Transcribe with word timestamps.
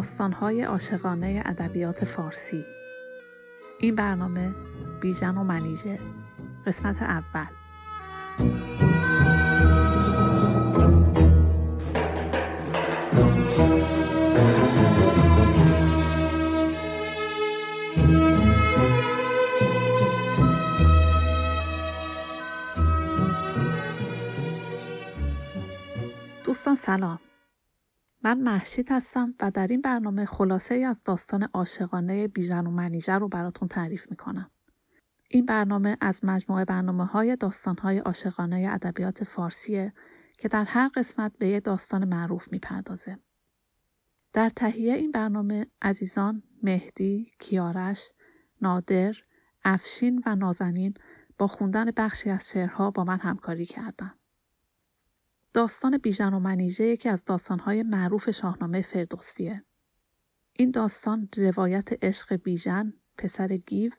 داستانهای 0.00 0.62
عاشقانه 0.62 1.42
ادبیات 1.46 2.04
فارسی. 2.04 2.64
این 3.80 3.94
برنامه 3.94 4.54
بیژن 5.00 5.36
و 5.36 5.44
منیژه. 5.44 5.98
قسمت 6.66 7.02
اول. 7.02 7.46
دوستان 26.44 26.76
سلام. 26.76 27.29
من 28.22 28.40
محشید 28.40 28.92
هستم 28.92 29.34
و 29.40 29.50
در 29.50 29.66
این 29.66 29.80
برنامه 29.80 30.26
خلاصه 30.26 30.74
ای 30.74 30.84
از 30.84 31.02
داستان 31.04 31.42
عاشقانه 31.42 32.28
بیژن 32.28 32.66
و 32.66 32.70
منیژه 32.70 33.14
رو 33.14 33.28
براتون 33.28 33.68
تعریف 33.68 34.10
می‌کنم. 34.10 34.50
این 35.28 35.46
برنامه 35.46 35.96
از 36.00 36.24
مجموعه 36.24 36.64
برنامه 36.64 37.04
های 37.04 37.36
داستان 37.36 37.78
های 37.78 37.98
عاشقانه 37.98 38.68
ادبیات 38.70 39.24
فارسیه 39.24 39.92
که 40.38 40.48
در 40.48 40.64
هر 40.64 40.90
قسمت 40.94 41.32
به 41.38 41.48
یه 41.48 41.60
داستان 41.60 42.08
معروف 42.08 42.52
می‌پردازه. 42.52 43.18
در 44.32 44.48
تهیه 44.48 44.94
این 44.94 45.10
برنامه 45.10 45.66
عزیزان 45.82 46.42
مهدی، 46.62 47.30
کیارش، 47.38 48.12
نادر، 48.62 49.14
افشین 49.64 50.22
و 50.26 50.34
نازنین 50.36 50.94
با 51.38 51.46
خوندن 51.46 51.90
بخشی 51.96 52.30
از 52.30 52.48
شعرها 52.48 52.90
با 52.90 53.04
من 53.04 53.18
همکاری 53.18 53.66
کردند. 53.66 54.19
داستان 55.52 55.98
بیژن 55.98 56.34
و 56.34 56.38
منیژه 56.38 56.84
یکی 56.84 57.08
از 57.08 57.24
داستانهای 57.24 57.82
معروف 57.82 58.30
شاهنامه 58.30 58.82
فردوسیه. 58.82 59.64
این 60.52 60.70
داستان 60.70 61.28
روایت 61.36 62.04
عشق 62.04 62.34
بیژن، 62.36 62.92
پسر 63.18 63.48
گیو 63.48 63.92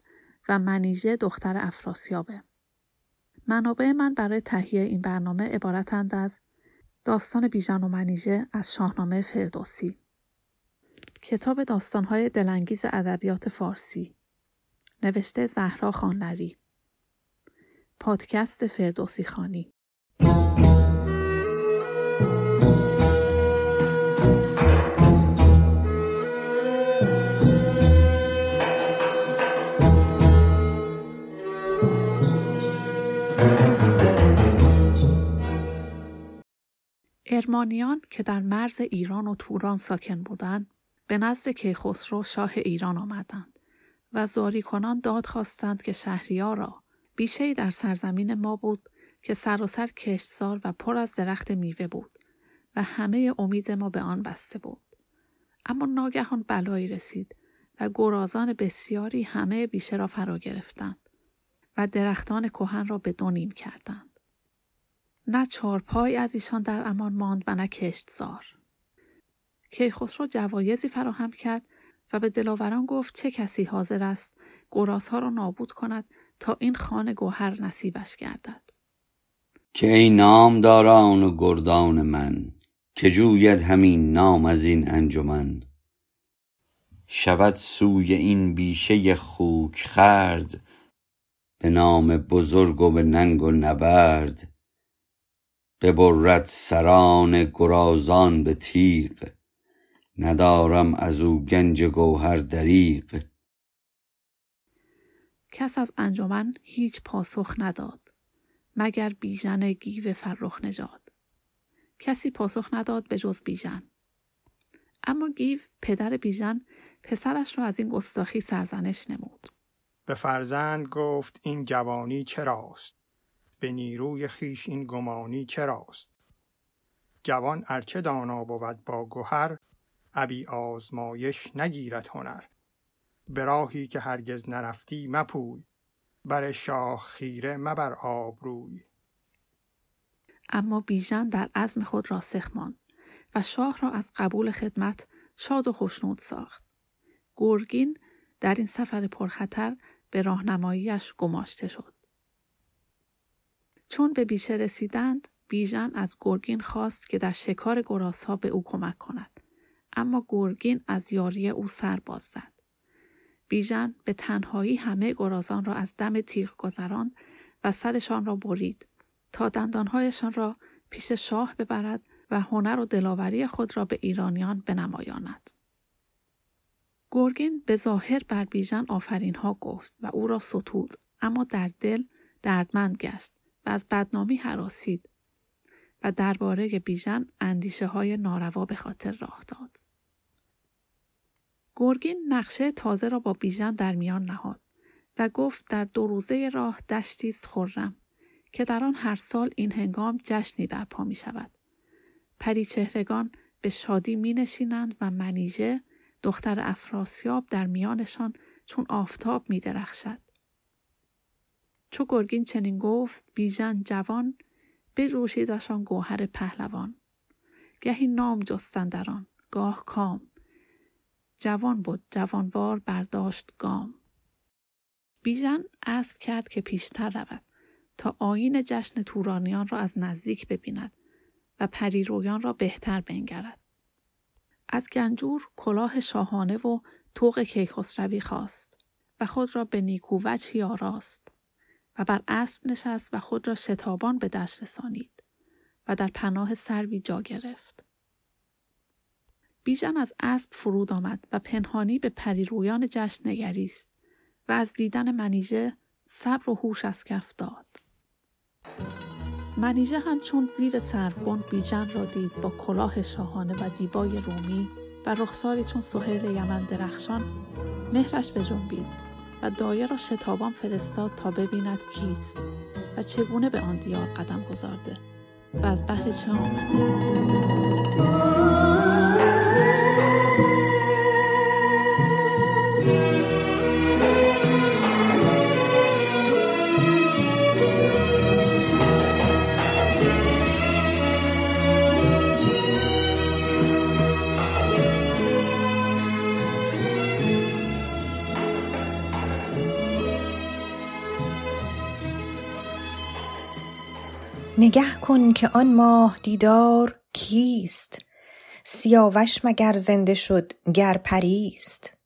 و 0.50 0.60
منیژه 0.60 1.16
دختر 1.16 1.58
افراسیابه. 1.58 2.44
منابع 3.48 3.92
من 3.92 4.14
برای 4.14 4.42
تهیه 4.42 4.82
این 4.82 5.02
برنامه 5.02 5.44
عبارتند 5.44 6.16
از 6.16 6.40
داستان 7.06 7.48
بیژن 7.48 7.84
و 7.84 7.88
منیژه 7.88 8.48
از 8.54 8.74
شاهنامه 8.74 9.22
فردوسی 9.22 10.00
کتاب 11.22 11.64
داستانهای 11.64 12.30
دلانگیز 12.30 12.82
ادبیات 12.84 13.50
فارسی 13.50 14.16
نوشته 15.04 15.48
زهرا 15.48 15.92
خانلری 15.92 16.58
پادکست 18.00 18.68
فردوسی 18.68 19.24
خانی 19.24 19.71
ارمانیان 37.52 38.02
که 38.10 38.24
در 38.24 38.40
مرز 38.40 38.82
ایران 38.82 39.28
و 39.28 39.36
توران 39.36 39.78
ساکن 39.78 40.24
بودند 40.24 40.74
به 41.08 41.18
نزد 41.18 41.50
کیخسرو 41.50 42.24
شاه 42.24 42.52
ایران 42.56 42.98
آمدند 42.98 43.60
و 44.14 44.28
زاری 44.28 44.62
کنان 44.62 45.00
داد 45.00 45.26
خواستند 45.26 45.82
که 45.82 45.94
شهریار 45.94 46.58
را 46.58 46.84
بیشه 47.16 47.54
در 47.54 47.72
سرزمین 47.72 48.34
ما 48.34 48.56
بود 48.56 48.90
که 49.24 49.34
سراسر 49.34 49.88
کشتزار 49.88 50.62
و 50.64 50.72
پر 50.72 50.98
از 50.98 51.16
درخت 51.16 51.52
میوه 51.52 51.88
بود 51.88 52.12
و 52.76 52.84
همه 52.84 53.34
امید 53.40 53.72
ما 53.72 53.90
به 53.90 54.02
آن 54.02 54.24
بسته 54.24 54.60
بود. 54.60 54.82
اما 55.66 55.86
ناگهان 55.86 56.44
بلایی 56.48 56.88
رسید 56.88 57.34
و 57.80 57.90
گرازان 57.96 58.54
بسیاری 58.54 59.24
همه 59.24 59.68
بیشه 59.68 59.96
را 59.96 60.08
فرا 60.08 60.38
گرفتند 60.38 61.00
و 61.78 61.88
درختان 61.88 62.50
کهن 62.50 62.88
را 62.88 62.98
به 62.98 63.12
دو 63.12 63.32
نیم 63.32 63.52
کردند. 63.52 64.11
نه 65.28 65.46
چارپای 65.46 66.18
از 66.18 66.36
ایشان 66.36 66.62
در 66.62 66.88
امان 66.88 67.14
ماند 67.14 67.44
و 67.48 67.56
نه 67.56 67.68
کشتزار. 67.68 68.46
کیخسرو 69.72 70.28
جوایزی 70.28 70.90
فراهم 70.90 71.32
کرد 71.32 71.66
و 72.14 72.20
به 72.20 72.30
دلاوران 72.30 72.86
گفت 72.86 73.16
چه 73.16 73.32
کسی 73.32 73.64
حاضر 73.64 74.04
است 74.04 74.38
گرازها 74.72 75.20
را 75.20 75.30
نابود 75.30 75.72
کند 75.72 76.06
تا 76.40 76.58
این 76.60 76.76
خانه 76.76 77.14
گوهر 77.14 77.62
نصیبش 77.62 78.16
گردد. 78.16 78.62
که 79.74 79.94
ای 79.96 80.10
نامداران 80.10 81.24
و 81.24 81.36
گردان 81.38 82.02
من 82.02 82.52
که 82.96 83.12
جوید 83.12 83.62
همین 83.62 84.14
نام 84.14 84.46
از 84.46 84.64
این 84.64 84.92
انجمن 84.92 85.64
شود 87.08 87.56
سوی 87.56 88.14
این 88.14 88.56
بیشه 88.56 89.16
خوک 89.16 89.84
خرد 89.88 90.62
به 91.58 91.70
نام 91.70 92.18
بزرگ 92.18 92.82
و 92.82 92.92
به 92.92 93.04
ننگ 93.04 93.42
و 93.42 93.52
نبرد 93.52 94.48
ببرد 95.82 96.46
سران 96.46 97.44
گرازان 97.44 98.44
به 98.44 98.54
تیغ. 98.54 99.30
ندارم 100.18 100.94
از 100.94 101.20
او 101.20 101.46
گنج 101.46 101.84
گوهر 101.84 102.38
دریغ. 102.38 103.22
کس 105.52 105.78
از 105.78 105.92
انجمن 105.98 106.54
هیچ 106.64 107.02
پاسخ 107.06 107.56
نداد 107.58 108.00
مگر 108.76 109.10
بیژن 109.10 109.72
گیو 109.72 110.14
فرخ 110.14 110.60
نژاد. 110.64 111.10
کسی 112.00 112.32
پاسخ 112.32 112.70
نداد 112.74 113.08
به 113.08 113.18
جز 113.18 113.42
بیژن. 113.42 113.84
اما 115.08 115.30
گیو 115.30 115.60
پدر 115.82 116.18
بیژن 116.18 116.66
پسرش 117.04 117.58
را 117.58 117.66
از 117.66 117.80
این 117.80 117.90
گستاخی 117.90 118.42
سرزنش 118.42 119.10
نمود. 119.10 119.48
به 120.06 120.14
فرزند 120.14 120.88
گفت 120.88 121.40
این 121.44 121.66
جوانی 121.66 122.24
چراست؟ 122.24 123.01
به 123.62 123.72
نیروی 123.72 124.28
خیش 124.28 124.70
این 124.70 124.86
گمانی 124.86 125.46
چراست 125.46 126.10
جوان 127.24 127.64
ارچه 127.68 128.02
دانا 128.02 128.44
بود 128.44 128.86
با 128.86 129.08
گهر 129.12 129.58
ابی 130.14 130.46
آزمایش 130.46 131.56
نگیرد 131.56 132.08
هنر. 132.12 132.44
به 133.28 133.46
راهی 133.46 133.88
که 133.88 134.00
هرگز 134.00 134.50
نرفتی 134.50 135.08
مپوی 135.08 135.64
بر 136.26 136.52
شاه 136.52 137.00
خیره 137.00 137.58
مبر 137.58 137.96
روی 138.42 138.84
اما 140.50 140.80
بیژن 140.82 141.30
در 141.30 141.50
عزم 141.56 141.84
خود 141.84 142.12
راسخ 142.12 142.56
ماند 142.56 142.80
و 143.36 143.42
شاه 143.42 143.78
را 143.82 143.92
از 143.92 144.12
قبول 144.16 144.52
خدمت 144.52 145.08
شاد 145.36 145.68
و 145.68 145.74
خوشنود 145.74 146.18
ساخت. 146.18 146.64
گرگین 147.36 147.98
در 148.40 148.56
این 148.56 148.68
سفر 148.68 149.08
پرخطر 149.08 149.78
به 150.12 150.22
راهنماییش 150.22 151.14
گماشته 151.18 151.68
شد. 151.68 152.01
چون 153.92 154.14
به 154.14 154.26
بیشه 154.26 154.54
رسیدند 154.54 155.28
بیژن 155.48 155.92
از 155.94 156.18
گرگین 156.22 156.60
خواست 156.60 157.10
که 157.10 157.18
در 157.18 157.32
شکار 157.32 157.82
گراسها 157.82 158.36
به 158.36 158.50
او 158.50 158.64
کمک 158.64 158.98
کند. 158.98 159.40
اما 159.96 160.26
گرگین 160.30 160.82
از 160.88 161.14
یاری 161.14 161.50
او 161.50 161.68
سر 161.68 162.00
باز 162.06 162.24
زد. 162.24 162.54
بیژن 163.48 163.96
به 164.06 164.14
تنهایی 164.14 164.76
همه 164.76 165.14
گرازان 165.14 165.66
را 165.66 165.74
از 165.74 165.94
دم 165.98 166.22
تیغ 166.22 166.58
گذراند 166.58 167.16
و 167.64 167.72
سرشان 167.72 168.26
را 168.26 168.36
برید 168.36 168.88
تا 169.32 169.50
دندانهایشان 169.50 170.34
را 170.34 170.56
پیش 170.90 171.12
شاه 171.12 171.56
ببرد 171.56 172.02
و 172.32 172.42
هنر 172.42 172.80
و 172.80 172.86
دلاوری 172.86 173.48
خود 173.48 173.78
را 173.78 173.86
به 173.86 174.00
ایرانیان 174.02 174.64
بنمایاند. 174.66 175.52
گرگین 177.12 177.64
به 177.66 177.76
ظاهر 177.76 178.22
بر 178.28 178.46
بیژن 178.46 178.86
آفرین 178.90 179.36
ها 179.36 179.54
گفت 179.54 179.94
و 180.02 180.10
او 180.14 180.28
را 180.28 180.40
ستود 180.40 180.98
اما 181.22 181.44
در 181.44 181.72
دل 181.80 182.04
دردمند 182.42 182.98
گشت. 182.98 183.41
و 183.66 183.70
از 183.70 183.86
بدنامی 183.92 184.36
حراسید 184.36 185.10
و 186.04 186.12
درباره 186.12 186.80
بیژن 186.80 187.28
اندیشه 187.42 187.88
های 187.88 188.18
ناروا 188.18 188.66
به 188.66 188.76
خاطر 188.76 189.12
راه 189.12 189.40
داد. 189.48 189.78
گرگین 191.76 192.26
نقشه 192.28 192.72
تازه 192.72 193.10
را 193.10 193.20
با 193.20 193.34
بیژن 193.34 193.72
در 193.72 193.96
میان 193.96 194.26
نهاد 194.26 194.62
و 195.18 195.30
گفت 195.30 195.66
در 195.70 195.84
دو 195.84 196.08
روزه 196.08 196.50
راه 196.54 196.80
دشتی 196.90 197.34
خرم 197.34 197.96
که 198.52 198.66
در 198.66 198.84
آن 198.84 198.96
هر 198.96 199.16
سال 199.16 199.50
این 199.56 199.72
هنگام 199.72 200.18
جشنی 200.24 200.68
برپا 200.68 201.04
می 201.04 201.16
شود. 201.16 201.52
پری 202.40 202.66
چهرگان 202.66 203.32
به 203.62 203.70
شادی 203.70 204.16
می 204.16 204.34
نشینند 204.34 204.96
و 205.02 205.12
منیژه 205.12 205.82
دختر 206.24 206.60
افراسیاب 206.60 207.48
در 207.50 207.68
میانشان 207.68 208.34
چون 208.66 208.86
آفتاب 208.90 209.50
می 209.50 209.60
درخشد. 209.60 210.20
چو 211.92 212.06
گرگین 212.10 212.44
چنین 212.44 212.78
گفت 212.78 213.26
بیژن 213.34 213.84
جوان 213.84 214.38
بجوشیدشان 214.96 215.84
گوهر 215.84 216.26
پهلوان. 216.26 216.96
گهی 217.82 218.08
نام 218.08 218.40
جستن 218.40 218.90
آن 219.08 219.28
گاه 219.52 219.86
کام. 219.86 220.28
جوان 221.38 221.82
بود 221.82 222.04
جوانوار 222.12 222.80
برداشت 222.80 223.54
گام. 223.58 223.96
بیژن 225.24 225.64
اسب 225.86 226.18
کرد 226.18 226.48
که 226.48 226.62
پیشتر 226.62 227.10
رود 227.10 227.42
تا 227.98 228.16
آین 228.20 228.64
جشن 228.64 229.02
تورانیان 229.02 229.68
را 229.68 229.78
از 229.78 229.98
نزدیک 229.98 230.48
ببیند 230.48 230.94
و 231.60 231.68
پریرویان 231.68 232.42
را 232.42 232.54
بهتر 232.54 233.02
بنگرد. 233.02 233.60
از 234.70 234.88
گنجور 234.92 235.48
کلاه 235.56 236.00
شاهانه 236.00 236.58
و 236.58 236.80
توق 237.16 237.40
کیخسروی 237.40 238.22
خواست 238.22 238.78
و 239.20 239.26
خود 239.26 239.56
را 239.56 239.66
به 239.66 239.82
نیکووجهی 239.82 240.62
آراست. 240.62 241.32
و 242.00 242.04
بر 242.04 242.22
اسب 242.28 242.68
نشست 242.68 243.14
و 243.14 243.20
خود 243.20 243.48
را 243.48 243.56
شتابان 243.56 244.18
به 244.18 244.30
دشت 244.30 244.64
رسانید 244.64 245.24
و 245.88 245.96
در 245.96 246.10
پناه 246.14 246.54
سروی 246.54 247.00
جا 247.00 247.22
گرفت. 247.22 247.86
بیژن 249.64 249.98
از 249.98 250.14
اسب 250.20 250.50
فرود 250.54 250.94
آمد 250.94 251.26
و 251.32 251.40
پنهانی 251.40 252.00
به 252.00 252.10
پریرویان 252.10 252.88
جشن 252.92 253.30
نگریست 253.30 253.90
و 254.48 254.52
از 254.52 254.74
دیدن 254.74 255.12
منیژه 255.12 255.78
صبر 256.06 256.50
و 256.50 256.54
هوش 256.54 256.86
از 256.86 257.04
کف 257.04 257.34
داد. 257.38 257.66
منیژه 259.58 260.00
هم 260.00 260.20
چون 260.20 260.50
زیر 260.58 260.80
سربن 260.80 261.44
بیژن 261.52 261.90
را 261.90 262.06
دید 262.06 262.32
با 262.42 262.50
کلاه 262.50 263.02
شاهانه 263.02 263.54
و 263.54 263.70
دیبای 263.78 264.22
رومی 264.22 264.70
و 265.06 265.14
رخساری 265.14 265.64
چون 265.64 265.82
سهیل 265.82 266.24
یمن 266.24 266.64
درخشان 266.64 267.22
مهرش 267.94 268.32
به 268.32 268.44
جنبید 268.44 269.11
و 269.42 269.50
دایه 269.50 269.88
را 269.88 269.98
شتابان 269.98 270.52
فرستاد 270.52 271.12
تا 271.16 271.32
ببیند 271.32 271.80
کیست 271.94 272.38
و 272.98 273.04
چگونه 273.04 273.50
به 273.50 273.62
آن 273.62 273.76
دیار 273.76 274.06
قدم 274.06 274.44
گذارده 274.52 274.94
و 275.54 275.66
از 275.66 275.88
بحر 275.88 276.12
چه 276.12 276.32
آمده. 276.32 276.72
نگه 304.72 305.00
کن 305.02 305.34
که 305.34 305.50
آن 305.54 305.74
ماه 305.74 306.18
دیدار 306.24 307.00
کیست؟ 307.14 308.00
سیاوش 308.66 309.46
مگر 309.46 309.74
زنده 309.74 310.14
شد 310.14 310.52
گر 310.74 310.98
پریست؟ 310.98 311.98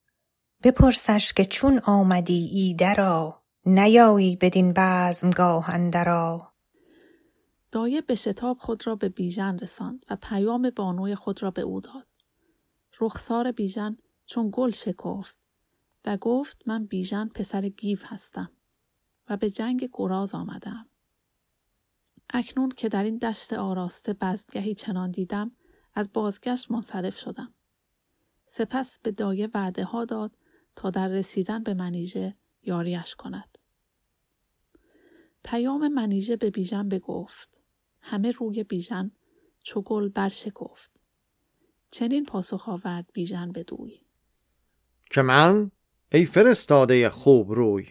بپرسش 0.63 1.33
که 1.33 1.45
چون 1.45 1.79
آمدی 1.79 2.49
ایدرا 2.53 3.41
نیایی 3.65 4.35
بدین 4.35 4.73
بزمگاه 4.75 5.69
اندرا. 5.69 6.51
دایه 7.71 8.01
به 8.01 8.15
شتاب 8.15 8.57
خود 8.57 8.87
را 8.87 8.95
به 8.95 9.09
بیژن 9.09 9.59
رساند 9.59 10.05
و 10.09 10.15
پیام 10.15 10.69
بانوی 10.75 11.15
خود 11.15 11.43
را 11.43 11.51
به 11.51 11.61
او 11.61 11.81
داد. 11.81 12.07
رخسار 13.01 13.51
بیژن 13.51 13.97
چون 14.25 14.49
گل 14.53 14.71
شکفت 14.71 15.35
و 16.05 16.17
گفت 16.17 16.57
من 16.67 16.85
بیژن 16.85 17.27
پسر 17.27 17.69
گیو 17.69 17.99
هستم 18.05 18.51
و 19.29 19.37
به 19.37 19.49
جنگ 19.49 19.89
گراز 19.93 20.35
آمدم. 20.35 20.85
اکنون 22.29 22.69
که 22.69 22.89
در 22.89 23.03
این 23.03 23.17
دشت 23.17 23.53
آراسته 23.53 24.13
بزمگهی 24.13 24.75
چنان 24.75 25.11
دیدم 25.11 25.51
از 25.93 26.13
بازگشت 26.13 26.71
منصرف 26.71 27.17
شدم. 27.17 27.53
سپس 28.47 28.99
به 28.99 29.11
دایه 29.11 29.49
وعده 29.53 29.83
ها 29.83 30.05
داد 30.05 30.37
تا 30.75 30.89
در 30.89 31.07
رسیدن 31.07 31.63
به 31.63 31.73
منیژه 31.73 32.33
یاریش 32.63 33.15
کند. 33.15 33.57
پیام 35.43 35.87
منیژه 35.87 36.35
به 36.35 36.49
بیژن 36.49 36.89
بگفت. 36.89 37.61
همه 38.01 38.31
روی 38.31 38.63
بیژن 38.63 39.11
چو 39.63 39.81
گل 39.81 40.09
برشکفت. 40.09 41.01
چنین 41.91 42.25
پاسخ 42.25 42.69
آورد 42.69 43.09
بیژن 43.13 43.51
به 43.51 43.63
دوی. 43.63 44.01
که 45.09 45.21
من 45.21 45.71
ای 46.11 46.25
فرستاده 46.25 47.09
خوب 47.09 47.51
روی 47.51 47.87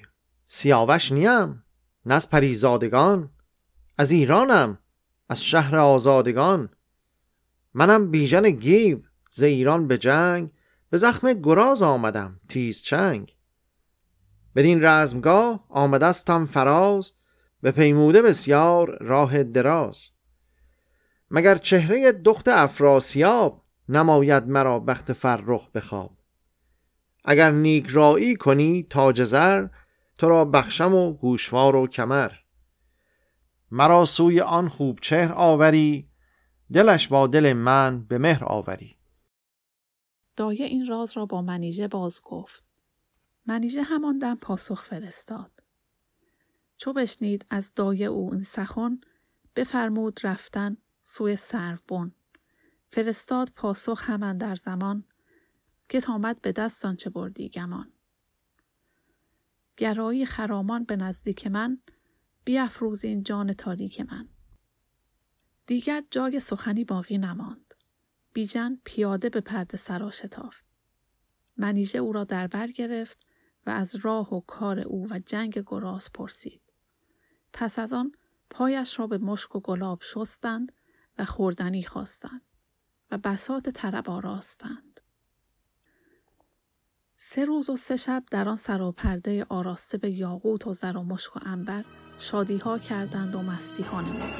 سیاوش 0.46 1.12
نیم 1.12 1.64
نز 2.06 2.28
پریزادگان 2.28 3.33
از 3.98 4.10
ایرانم 4.10 4.78
از 5.28 5.44
شهر 5.44 5.78
آزادگان. 5.78 6.68
منم 7.74 8.10
بیژن 8.10 8.50
گیو 8.50 8.98
ز 9.30 9.42
ایران 9.42 9.88
به 9.88 9.98
جنگ 9.98 10.50
به 10.90 10.96
زخم 10.96 11.32
گراز 11.32 11.82
آمدم 11.82 12.40
تیز 12.48 12.82
چنگ. 12.82 13.36
بدین 14.56 14.84
رزمگاه 14.84 15.66
آمدستم 15.68 16.46
فراز 16.46 17.12
به 17.62 17.70
پیموده 17.70 18.22
بسیار 18.22 18.98
راه 19.00 19.42
دراز. 19.42 20.10
مگر 21.30 21.56
چهره 21.56 22.12
دخت 22.12 22.48
افراسیاب 22.48 23.64
نماید 23.88 24.48
مرا 24.48 24.80
بخت 24.80 25.12
فرخ 25.12 25.70
بخواب 25.70 26.16
اگر 27.24 27.50
نیک 27.50 27.86
رایی 27.86 28.36
کنی 28.36 28.86
تاج 28.90 29.22
زر 29.22 29.66
تو 30.18 30.28
را 30.28 30.44
بخشم 30.44 30.94
و 30.94 31.12
گوشوار 31.12 31.76
و 31.76 31.86
کمر. 31.86 32.30
مرا 33.76 34.04
سوی 34.04 34.40
آن 34.40 34.68
خوب 34.68 34.98
چهر 35.00 35.32
آوری 35.32 36.08
دلش 36.72 37.08
با 37.08 37.26
دل 37.26 37.52
من 37.52 38.04
به 38.04 38.18
مهر 38.18 38.44
آوری. 38.44 38.96
دایه 40.36 40.66
این 40.66 40.86
راز 40.86 41.16
را 41.16 41.26
با 41.26 41.42
منیژه 41.42 41.88
باز 41.88 42.20
گفت. 42.22 42.64
منیژه 43.46 43.82
همان 43.82 44.18
دم 44.18 44.34
پاسخ 44.36 44.84
فرستاد. 44.84 45.62
چو 46.76 46.92
بشنید 46.92 47.46
از 47.50 47.72
دایه 47.74 48.06
او 48.06 48.34
این 48.34 48.42
سخن 48.42 49.00
بفرمود 49.56 50.20
رفتن 50.22 50.76
سوی 51.02 51.36
سربن 51.36 52.12
فرستاد 52.88 53.50
پاسخ 53.56 54.10
همان 54.10 54.38
در 54.38 54.54
زمان 54.54 55.04
که 55.88 56.02
آمد 56.08 56.40
به 56.40 56.52
دست 56.52 56.84
آنچه 56.84 57.10
بردی 57.10 57.48
گمان. 57.48 57.92
گرایی 59.76 60.26
خرامان 60.26 60.84
به 60.84 60.96
نزدیک 60.96 61.46
من 61.46 61.78
بیافروزین 62.44 63.22
جان 63.22 63.52
تاریک 63.52 64.00
من. 64.00 64.28
دیگر 65.66 66.02
جای 66.10 66.40
سخنی 66.40 66.84
باقی 66.84 67.18
نماند. 67.18 67.74
بیژن 68.32 68.80
پیاده 68.84 69.28
به 69.28 69.40
پرده 69.40 69.76
سرا 69.76 70.10
شتافت 70.10 70.64
منیژه 71.56 71.98
او 71.98 72.12
را 72.12 72.24
در 72.24 72.46
بر 72.46 72.66
گرفت 72.66 73.26
و 73.66 73.70
از 73.70 73.96
راه 73.96 74.34
و 74.34 74.40
کار 74.40 74.80
او 74.80 75.06
و 75.10 75.18
جنگ 75.26 75.62
گراز 75.66 76.12
پرسید. 76.12 76.62
پس 77.52 77.78
از 77.78 77.92
آن 77.92 78.12
پایش 78.50 78.98
را 78.98 79.06
به 79.06 79.18
مشک 79.18 79.56
و 79.56 79.60
گلاب 79.60 80.02
شستند 80.02 80.72
و 81.18 81.24
خوردنی 81.24 81.82
خواستند 81.82 82.42
و 83.10 83.18
بسات 83.18 83.68
طرب 83.70 84.10
آراستند. 84.10 84.93
سه 87.26 87.44
روز 87.44 87.70
و 87.70 87.76
سه 87.76 87.96
شب 87.96 88.24
در 88.30 88.48
آن 88.48 88.56
سراپرده 88.56 89.46
آراسته 89.48 89.98
به 89.98 90.10
یاقوت 90.10 90.66
و 90.66 90.72
زر 90.72 90.96
و 90.96 91.02
مشک 91.02 91.36
و 91.36 91.40
انبر 91.46 91.84
شادی 92.18 92.56
ها 92.56 92.78
کردند 92.78 93.34
و 93.34 93.42
مستی 93.42 93.82
ها 93.82 94.00
نمودند. 94.00 94.34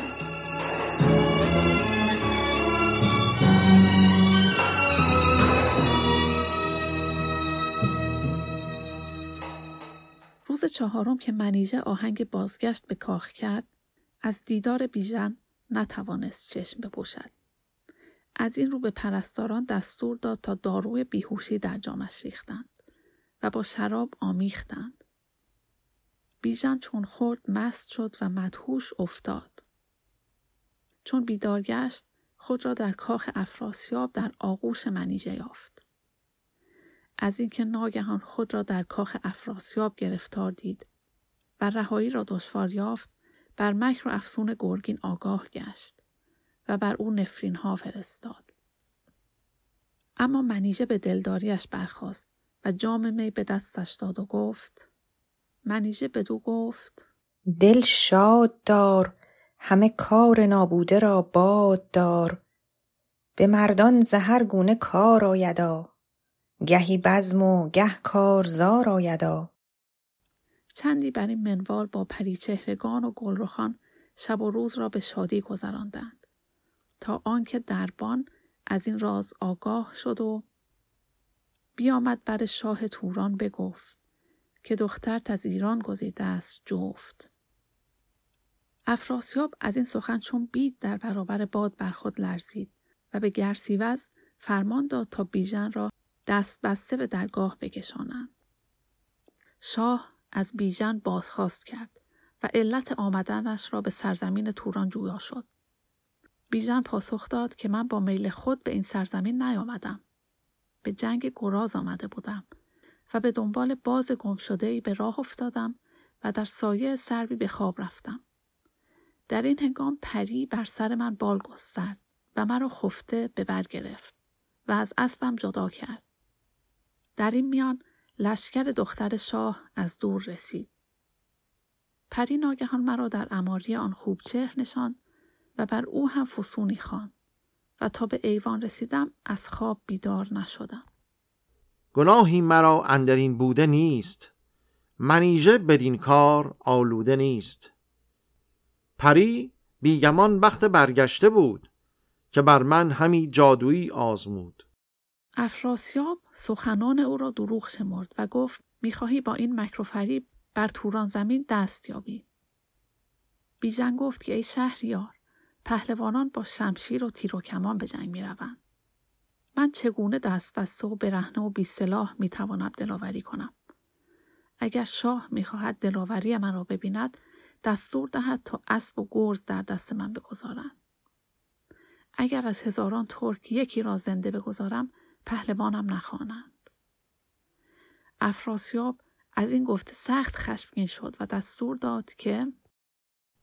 روز 10.46 10.64
چهارم 10.64 11.18
که 11.18 11.32
منیژه 11.32 11.80
آهنگ 11.80 12.30
بازگشت 12.30 12.86
به 12.86 12.94
کاخ 12.94 13.32
کرد 13.32 13.64
از 14.22 14.42
دیدار 14.44 14.86
بیژن 14.86 15.36
نتوانست 15.70 16.48
چشم 16.48 16.80
بپوشد 16.80 17.30
از 18.36 18.58
این 18.58 18.70
رو 18.70 18.78
به 18.78 18.90
پرستاران 18.90 19.64
دستور 19.64 20.16
داد 20.16 20.40
تا 20.40 20.54
داروی 20.54 21.04
بیهوشی 21.04 21.58
در 21.58 21.78
جامش 21.78 22.24
ریختند 22.24 22.74
و 23.44 23.50
با 23.50 23.62
شراب 23.62 24.14
آمیختند 24.20 25.04
بیژن 26.40 26.78
چون 26.78 27.04
خورد 27.04 27.50
مست 27.50 27.88
شد 27.88 28.16
و 28.20 28.28
مدهوش 28.28 28.92
افتاد. 28.98 29.62
چون 31.04 31.24
بیدار 31.24 31.62
گشت 31.62 32.04
خود 32.36 32.64
را 32.64 32.74
در 32.74 32.92
کاخ 32.92 33.30
افراسیاب 33.34 34.12
در 34.12 34.32
آغوش 34.40 34.86
منیژه 34.86 35.34
یافت. 35.34 35.86
از 37.18 37.40
اینکه 37.40 37.64
ناگهان 37.64 38.18
خود 38.18 38.54
را 38.54 38.62
در 38.62 38.82
کاخ 38.82 39.16
افراسیاب 39.24 39.96
گرفتار 39.96 40.50
دید 40.50 40.86
و 41.60 41.70
رهایی 41.70 42.10
را 42.10 42.24
دشوار 42.28 42.72
یافت 42.72 43.10
بر 43.56 43.72
مکر 43.72 44.08
و 44.08 44.12
افسون 44.12 44.56
گرگین 44.58 44.98
آگاه 45.02 45.48
گشت 45.48 46.02
و 46.68 46.78
بر 46.78 46.94
او 46.94 47.10
نفرین 47.10 47.56
ها 47.56 47.76
فرستاد. 47.76 48.54
اما 50.16 50.42
منیژه 50.42 50.86
به 50.86 50.98
دلداریش 50.98 51.68
برخاست 51.68 52.33
و 52.64 52.73
جام 52.73 53.14
می 53.14 53.30
به 53.30 53.44
دستش 53.44 53.92
داد 53.92 54.18
و 54.18 54.26
گفت 54.26 54.88
منیژه 55.64 56.09
بدو 56.09 56.38
گفت 56.38 57.06
دل 57.61 57.80
شاد 57.80 58.62
دار 58.62 59.16
همه 59.59 59.88
کار 59.88 60.47
نابوده 60.47 60.99
را 60.99 61.23
باد 61.23 61.90
دار. 61.90 62.42
به 63.37 63.47
مردان 63.47 64.00
زهر 64.00 64.44
گونه 64.44 64.75
کار 64.75 65.25
آیدا 65.25 65.92
گهی 66.66 66.99
بزم 66.99 67.42
و 67.42 67.71
گه 67.71 67.94
کارزار 68.02 68.88
آیدا. 68.88 69.50
چندی 70.75 71.11
بر 71.11 71.26
این 71.26 71.42
منوال 71.42 71.87
با 71.87 72.04
پریچهرگان 72.04 73.04
و 73.04 73.11
گلرخان 73.11 73.78
شب 74.16 74.40
و 74.40 74.50
روز 74.50 74.78
را 74.78 74.88
به 74.88 75.00
شادی 75.00 75.40
گذراندند 75.40 76.26
تا 77.00 77.23
آنکه 77.25 77.59
دربان 77.59 78.25
از 78.66 78.87
این 78.87 78.99
راز 78.99 79.35
آگاه 79.40 79.92
شد 79.94 80.21
و 80.21 80.42
بیامد 81.76 82.25
بر 82.25 82.45
شاه 82.45 82.88
توران 82.88 83.37
بگفت 83.37 83.99
که 84.62 84.75
دخترت 84.75 85.31
از 85.31 85.47
ایران 85.47 85.78
گزیده 85.78 86.25
است 86.25 86.62
جفت 86.64 87.31
افراسیاب 88.87 89.54
از 89.61 89.76
این 89.76 89.85
سخن 89.85 90.19
چون 90.19 90.49
بید 90.52 90.78
در 90.78 90.97
برابر 90.97 91.45
باد 91.45 91.76
بر 91.76 91.90
خود 91.90 92.21
لرزید 92.21 92.73
و 93.14 93.21
به 93.21 93.31
گرسیوز 93.31 94.09
فرمان 94.38 94.87
داد 94.87 95.09
تا 95.09 95.25
بیژن 95.25 95.73
را 95.73 95.90
دست 96.26 96.61
بسته 96.62 96.97
به 96.97 97.07
درگاه 97.07 97.57
بکشانند. 97.61 98.28
شاه 99.61 100.12
از 100.33 100.50
بیژن 100.54 100.99
بازخواست 100.99 101.66
کرد 101.66 101.90
و 102.43 102.49
علت 102.54 102.93
آمدنش 102.93 103.73
را 103.73 103.81
به 103.81 103.90
سرزمین 103.90 104.50
توران 104.50 104.88
جویا 104.88 105.19
شد. 105.19 105.45
بیژن 106.50 106.83
پاسخ 106.83 107.28
داد 107.28 107.54
که 107.54 107.69
من 107.69 107.88
با 107.88 108.00
میل 108.00 108.28
خود 108.28 108.62
به 108.62 108.71
این 108.71 108.83
سرزمین 108.83 109.43
نیامدم. 109.43 110.03
به 110.84 110.92
جنگ 110.92 111.32
گراز 111.36 111.76
آمده 111.76 112.08
بودم 112.08 112.46
و 113.14 113.20
به 113.20 113.32
دنبال 113.32 113.74
باز 113.74 114.12
گم 114.12 114.36
شده 114.36 114.66
ای 114.66 114.80
به 114.80 114.94
راه 114.94 115.18
افتادم 115.18 115.78
و 116.24 116.32
در 116.32 116.44
سایه 116.44 116.96
سروی 116.96 117.36
به 117.36 117.48
خواب 117.48 117.80
رفتم. 117.80 118.24
در 119.28 119.42
این 119.42 119.58
هنگام 119.58 119.98
پری 120.02 120.46
بر 120.46 120.64
سر 120.64 120.94
من 120.94 121.14
بال 121.14 121.38
گسترد 121.38 121.98
و 122.36 122.46
مرا 122.46 122.68
خفته 122.68 123.30
به 123.34 123.44
بر 123.44 123.62
گرفت 123.62 124.14
و 124.68 124.72
از 124.72 124.92
اسبم 124.98 125.36
جدا 125.36 125.68
کرد. 125.68 126.02
در 127.16 127.30
این 127.30 127.48
میان 127.48 127.78
لشکر 128.18 128.62
دختر 128.62 129.16
شاه 129.16 129.62
از 129.76 129.98
دور 129.98 130.22
رسید. 130.22 130.70
پری 132.10 132.36
ناگهان 132.36 132.80
مرا 132.80 133.08
در 133.08 133.28
اماری 133.30 133.76
آن 133.76 133.92
خوب 133.92 134.20
چهر 134.20 134.60
نشان 134.60 134.96
و 135.58 135.66
بر 135.66 135.84
او 135.84 136.10
هم 136.10 136.24
فسونی 136.24 136.76
خواند 136.76 137.13
و 137.84 137.88
تا 137.88 138.06
به 138.06 138.20
ایوان 138.22 138.62
رسیدم 138.62 139.10
از 139.24 139.48
خواب 139.48 139.80
بیدار 139.86 140.28
نشدم. 140.34 140.84
گناهی 141.92 142.40
مرا 142.40 142.84
اندرین 142.84 143.38
بوده 143.38 143.66
نیست. 143.66 144.32
منیژه 144.98 145.58
بدین 145.58 145.96
کار 145.96 146.56
آلوده 146.60 147.16
نیست. 147.16 147.72
پری 148.98 149.52
بیگمان 149.80 150.38
وقت 150.38 150.64
برگشته 150.64 151.30
بود 151.30 151.70
که 152.32 152.42
بر 152.42 152.62
من 152.62 152.90
همی 152.90 153.30
جادویی 153.30 153.90
آزمود. 153.90 154.66
افراسیاب 155.36 156.18
سخنان 156.34 156.98
او 156.98 157.16
را 157.16 157.30
دروغ 157.30 157.68
شمرد 157.68 158.12
و 158.18 158.26
گفت 158.26 158.64
می‌خواهی 158.82 159.20
با 159.20 159.34
این 159.34 159.60
مکروفریب 159.60 160.26
بر 160.54 160.68
توران 160.68 161.06
زمین 161.06 161.44
دست 161.48 161.88
یابی. 161.90 162.26
بیژن 163.60 163.96
گفت 163.96 164.22
که 164.22 164.34
ای 164.34 164.42
شهریار 164.42 165.13
پهلوانان 165.64 166.28
با 166.28 166.44
شمشیر 166.44 167.04
و 167.04 167.11
تیر 167.11 167.37
و 167.37 167.40
کمان 167.40 167.78
به 167.78 167.87
جنگ 167.87 168.09
می‌روند. 168.09 168.59
من 169.56 169.71
چگونه 169.71 170.18
دست 170.18 170.59
بسته 170.59 170.87
و 170.87 170.97
برهنه 170.97 171.44
و 171.44 171.50
بی 171.50 171.64
سلاح 171.64 172.14
می 172.18 172.28
توانم 172.28 172.73
دلاوری 172.78 173.23
کنم؟ 173.23 173.54
اگر 174.59 174.85
شاه 174.85 175.28
می‌خواهد 175.30 175.78
دلاوری 175.78 176.37
من 176.37 176.54
را 176.54 176.64
ببیند 176.64 177.16
دستور 177.64 178.09
دهد 178.09 178.40
تا 178.44 178.61
اسب 178.68 178.99
و 178.99 179.09
گرز 179.11 179.44
در 179.44 179.62
دست 179.62 179.92
من 179.92 180.12
بگذارند. 180.12 180.80
اگر 182.14 182.47
از 182.47 182.62
هزاران 182.62 183.06
ترک 183.09 183.52
یکی 183.52 183.83
را 183.83 183.97
زنده 183.97 184.30
بگذارم 184.30 184.90
پهلوانم 185.26 185.92
نخوانند. 185.92 186.71
افراسیاب 188.21 189.00
از 189.33 189.52
این 189.52 189.64
گفته 189.64 189.92
سخت 189.94 190.37
خشمگین 190.37 190.87
شد 190.87 191.16
و 191.21 191.26
دستور 191.26 191.76
داد 191.76 192.14
که 192.14 192.47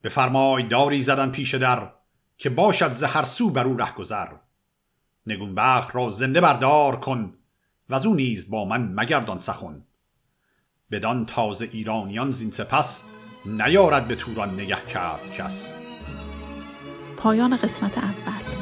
بفرمای 0.03 0.67
داری 0.67 1.01
زدن 1.01 1.31
پیش 1.31 1.55
در. 1.55 2.00
که 2.41 2.49
باشد 2.49 2.91
زهر 2.91 3.23
سو 3.23 3.49
بر 3.49 3.65
او 3.65 3.77
ره 3.77 3.93
گذر 3.93 4.27
نگونبخت 5.27 5.95
را 5.95 6.09
زنده 6.09 6.41
بردار 6.41 6.99
کن 6.99 7.33
و 7.89 7.95
او 7.95 8.13
نیز 8.13 8.49
با 8.49 8.65
من 8.65 8.93
مگردان 8.95 9.39
سخن. 9.39 9.81
بدان 10.91 11.25
تازه 11.25 11.69
ایرانیان 11.71 12.31
زین 12.31 12.51
سپس 12.51 13.03
نیارد 13.45 14.07
به 14.07 14.15
توران 14.15 14.53
نگه 14.53 14.85
کرد 14.85 15.33
کس. 15.33 15.73
پایان 17.17 17.57
قسمت 17.57 17.97
اول. 17.97 18.60